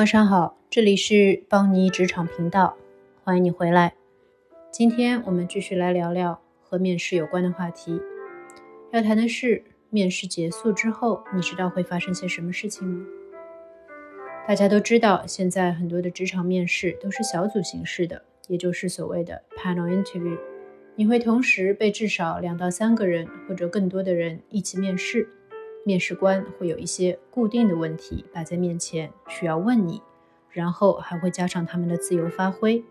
[0.00, 2.74] 晚上好，这里是邦尼职场频道，
[3.22, 3.92] 欢迎你回来。
[4.72, 8.00] 今天我们继续来聊聊和面试有关的话题。
[8.92, 13.04] 要谈的是面试结束之后，你知道会发生些什么事情吗？
[14.48, 20.38] 大家都知道，现在很多的职场面试都是小组形式的，也就是所谓的 panel interview。
[20.96, 25.28] 你会同时被至少两到三个人或者更多的人一起面试。
[25.84, 30.02] 面试官会有一些固定的问题摆在面前，需要问你，
[30.50, 32.84] 然后还会加上他们的自由发挥。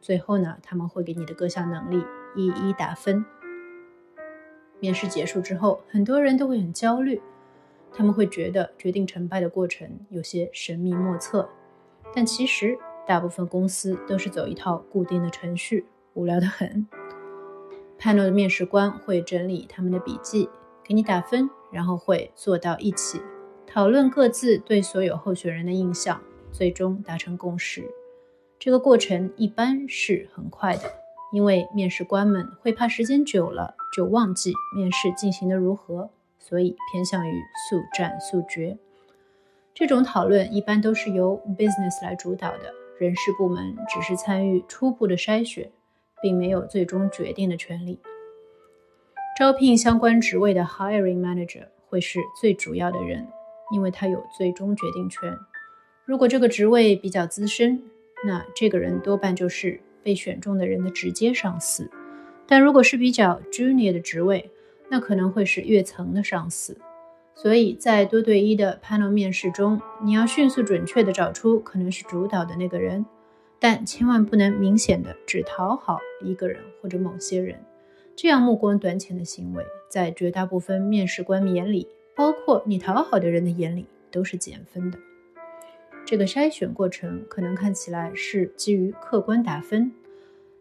[0.00, 2.04] 最后呢，他们会给你的各项能力
[2.36, 3.24] 一一打分。
[4.78, 7.20] 面试结束之后，很多人都会很焦虑，
[7.92, 11.48] 他们会觉得决定成败的过程有些神秘莫测。
[12.14, 16.86] 但其实，大部分公司都是走一套固定的程序，无聊得很。
[17.98, 20.48] panel 的面试官会整理他们的笔记，
[20.84, 21.50] 给你打分。
[21.76, 23.20] 然后会坐到一起，
[23.66, 26.18] 讨论各自对所有候选人的印象，
[26.50, 27.84] 最终达成共识。
[28.58, 30.90] 这个过程一般是很快的，
[31.34, 38.78] 因为面试官们会怕时间久了就忘记面试进行的如何，所以偏向于速战速决。
[39.74, 45.70] 这种讨论一般都是由 business 来主导的，人事部门只是参与初步的筛选，
[46.22, 48.00] 并没有最终决定的权利。
[49.36, 53.28] 招聘相关职位的 hiring manager 会是最主要的人，
[53.70, 55.30] 因为他有最终决定权。
[56.06, 57.82] 如果这个职位比较资深，
[58.24, 61.84] 那这个人多半就是被选中的人的直接上司；
[62.46, 64.50] 但如果是比较 junior 的职位，
[64.88, 66.78] 那可能会是越层的上司。
[67.34, 73.04] 所以在多对一的 panel 面试中，你要迅速准确地找出可能是主导的那个人，
[73.60, 77.62] 但千万不能明显的只讨好一个人或者某些人。
[78.16, 81.86] 这样目光短浅的行为，在绝大部分面试官眼里，
[82.16, 84.98] 包括你讨好的人的眼里，都是减分的。
[86.06, 89.92] 这个筛选过程可能看起来是基于客观打分，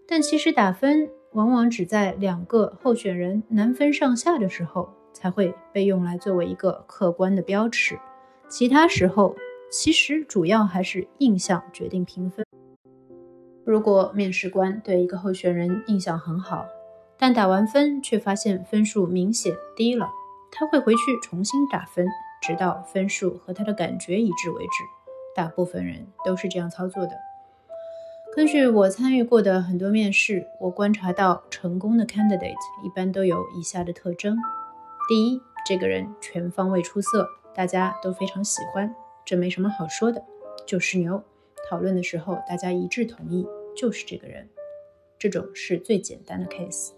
[0.06, 7.98] 但其实打分往往只在两个候选人难分上下的时候，才会被用来作为一个客观的标尺。
[8.50, 9.34] 其他时候，
[9.72, 12.46] 其实主要还是印象决定评分。
[13.64, 16.66] 如果面试官对一个候选人印象很好，
[17.18, 20.10] 但打完分却发现分数明显低了，
[20.52, 22.06] 他会回去重新打分，
[22.42, 24.84] 直到分数和他的感觉一致为止。
[25.36, 27.12] 大部分人都是这样操作的。
[28.36, 34.38] 根据我参与过的很多面试，我观察到成功的 candidate 一般都有以下的特征：
[35.08, 38.94] 第一，这个人全方位出色，大家都非常喜欢，
[39.26, 40.24] 这没什么好说的，
[40.68, 41.24] 就是牛。
[41.70, 44.50] 讨论的时候大家一致同意，就是这个人。
[45.18, 46.92] 这种是最简单的 case。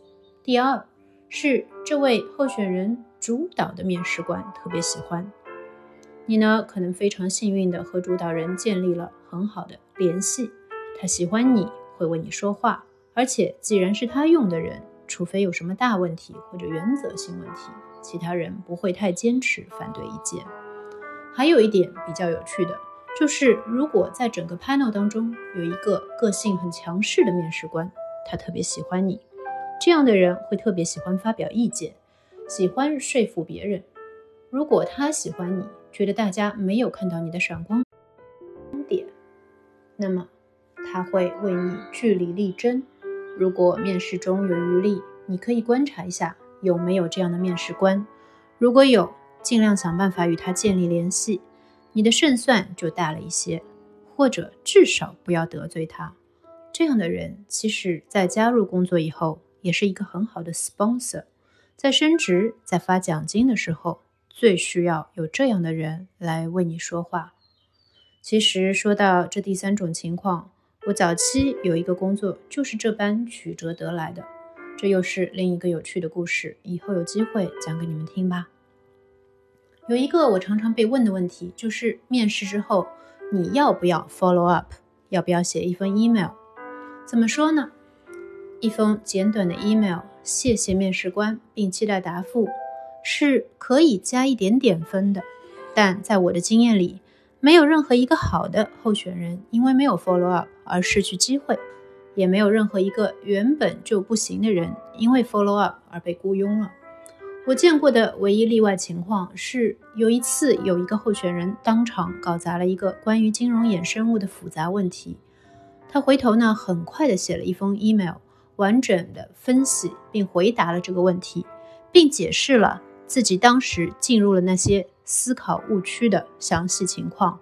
[0.47, 0.81] 第二
[1.27, 5.29] 是这位候选人主导的面试官特别喜欢
[6.25, 10.49] 你呢，可能非常幸运的和主导人建立了很好的联系，
[10.97, 17.69] 他喜欢你会为你说话，而且既然是他用的人，除非有什么大问题或者原则性问题，
[18.01, 20.45] 其他人不会太坚持反对意见。
[21.33, 22.79] 还有一点比较有趣的
[23.19, 27.91] 就是，如果在整个 panel 当中有一个个性很强势的面试官，
[28.25, 29.19] 他特别喜欢你。
[29.79, 31.93] 这样的人会特别喜欢发表意见，
[32.47, 33.83] 喜欢说服别人。
[34.49, 37.83] 如果他喜欢你，觉得大家没有看到你的闪光
[38.87, 39.05] 点，
[39.95, 40.27] 那么
[40.91, 42.83] 他会为你据理力争。
[43.37, 48.05] 如果面试中有余力，你可以观察一下有没有这样的面试官。
[48.57, 51.41] 如果有，尽量想办法与他建立联系，
[51.93, 53.61] 你的胜算就大了一些。
[54.15, 56.11] 或者至少不要得罪他。
[56.73, 59.39] 这样的人，其实在加入工作以后。
[59.61, 61.25] 也是一个很好的 sponsor，
[61.75, 67.33] 在升职、在发奖金的时候，最需要有这样的人来为你说话。
[68.21, 70.51] 其实说到这第三种情况，
[70.87, 74.25] 我早期有一个工作就是这般曲折得来的，
[74.77, 78.49] 这又是另一个有趣的故事，以后有机会讲给你们听吧。
[79.87, 82.87] 有一个我常常被问的问题，就是面试之后
[83.31, 84.73] 你要不要 follow up，
[85.09, 86.31] 要不要写一封 email？
[87.05, 87.71] 怎么说呢？
[88.59, 92.47] 一封简短的 email，谢谢面试官，并期待答复，
[93.03, 95.21] 是可以加一点点分的。
[95.75, 96.99] 但在我的经验里，
[97.39, 101.59] 没有任何一个好的候选人因为没有 follow up 而失去机会，
[102.15, 106.71] 也没有任何一个原本就不行的人因为 follow up 而被雇佣了。
[107.45, 115.15] 我见过的唯一例外情况是，有一次有一个候选人当场搞砸了一个关于金融衍生物的复杂问题，
[115.87, 118.15] 他回头呢，很快的写了一封 email。
[118.57, 121.45] 完整的分析并回答了这个问题，
[121.91, 127.39] 并解释了自己当时进入了那些思考误区的详细情况。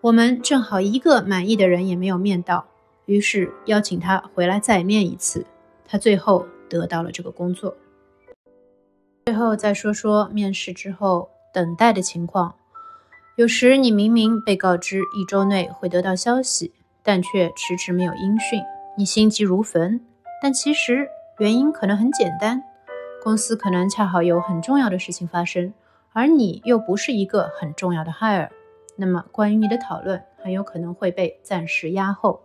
[0.00, 2.66] 我们正好一个满意的人也没有面到，
[3.04, 5.46] 于是邀请他回来再面一次。
[5.86, 7.76] 他最后得到了这个工作。
[9.26, 12.54] 最后再说说面试之后等待的情况。
[13.36, 16.72] 有时你明明被告知一周内会得到消息，
[17.02, 18.60] 但却迟迟没有音讯，
[18.96, 20.00] 你心急如焚。
[20.42, 21.08] 但其实
[21.38, 22.62] 原因可能很简单，
[23.22, 25.72] 公司可能恰好有很重要的事情发生，
[26.12, 28.48] 而你又不是一个很重要的 hire。
[28.96, 32.42] 那么关于你的讨论很有可能会被暂时压后。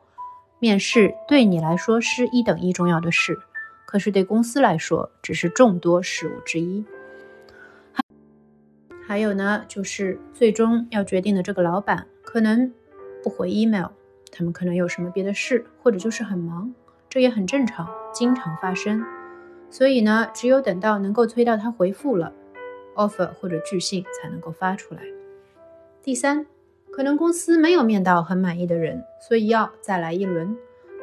[0.59, 3.37] 面试对你来说是一等一重要的事，
[3.85, 6.85] 可是对公司来说只是众多事物之一。
[9.05, 12.73] 还有呢，就是最终要决定的这个老板可能
[13.21, 13.87] 不回 email，
[14.31, 16.73] 他们可能有什么别的事，或者就是很忙，
[17.15, 19.01] 这也很正常，经常发生。
[19.69, 22.33] 所以呢，只有等到能够催到他回复了
[22.93, 25.01] offer 或者拒信才能够发出来。
[26.03, 26.45] 第三。
[26.91, 30.57] 可能公司没有面到很满意的人，所以要再来一轮。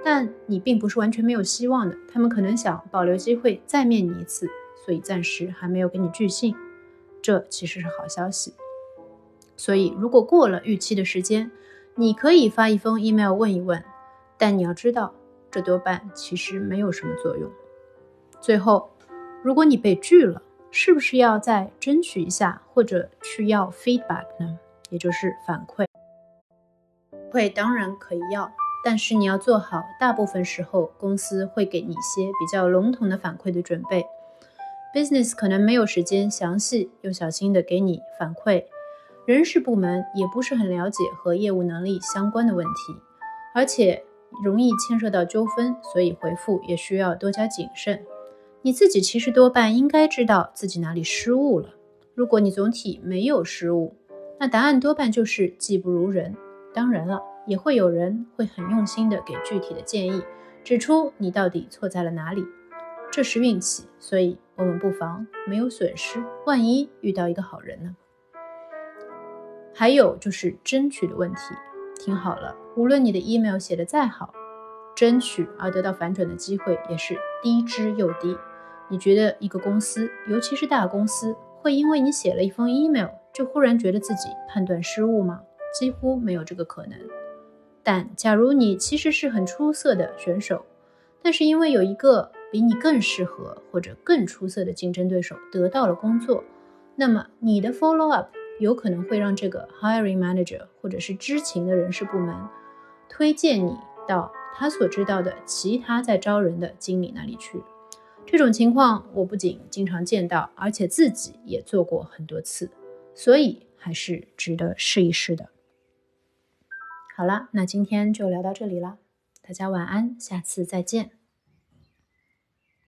[0.04, 4.46] 但你并不是完全没有希望的，他们可能想保留机会再面你一次，
[4.84, 6.54] 所以暂时还没有给你拒信。
[7.22, 8.52] 这其实是好消息。
[9.56, 11.50] 所以如果过了预期的时间，
[11.94, 13.82] 你可以发一封 email 问一问，
[14.36, 15.14] 但你要知道，
[15.52, 17.48] 这多半其实没有什么作用。
[18.40, 18.90] 最后，
[19.44, 24.58] 如果你被拒了，是不是要再争取一下，或者去要 feedback 呢？
[24.88, 25.86] 也就是反馈，
[27.30, 28.50] 会当然可以要，
[28.82, 34.06] 但是你要做好，大部分时候公司会给你一些比较笼统的反馈的准备。
[34.94, 38.64] Business 可能没有时间详细又小心的给你反馈，
[39.26, 42.96] 人事部门也不是很了解和业务能力相关的问题，
[43.54, 44.04] 而且
[44.44, 48.04] 容易牵涉到纠纷，所以回复也需要多加谨慎。
[48.62, 51.74] 你自己其实多半应该知道自己哪里失误了。
[52.14, 53.96] 如果你总体没有失误，
[54.38, 56.36] 那答案多半就是技不如人。
[56.74, 60.22] 当然了，也会有人会很用心的给具体的建议，
[60.62, 62.44] 指出你到底错在了哪里。
[63.10, 66.22] 这是运气，所以我们不妨没有损失。
[66.46, 67.94] 万一遇到一个好人呢？
[69.74, 71.54] 还有就是争取的问题。
[72.04, 74.34] 听好了，无论你的 email 写得再好，
[74.96, 78.36] 争取而得到反转的机会也是低之又低。
[78.88, 83.06] 你觉得一个公司，尤其是大公司，会因为你写了一封 email？
[83.32, 85.42] 就忽然觉得自己判断失误吗？
[85.78, 86.98] 几乎没有这个可能。
[87.84, 90.66] 但假如你其实是很出色的选手，
[91.22, 96.42] 但是因为有一个比你更适合或者更出色的竞争对手得到了工作，
[96.96, 102.34] 那么你的 follow up 有可能会让这个 hiring manager 或者是知情的人事部门
[103.08, 103.76] 推荐你
[104.06, 107.60] 到他所知道的其他在招人的经理那里去。
[108.24, 112.70] 这种情况我不仅经常见到，而且自己也做过很多次。
[113.14, 115.50] 所以还是值得试一试的。
[117.16, 118.98] 好了，那今天就聊到这里了，
[119.42, 121.21] 大家晚安，下次再见。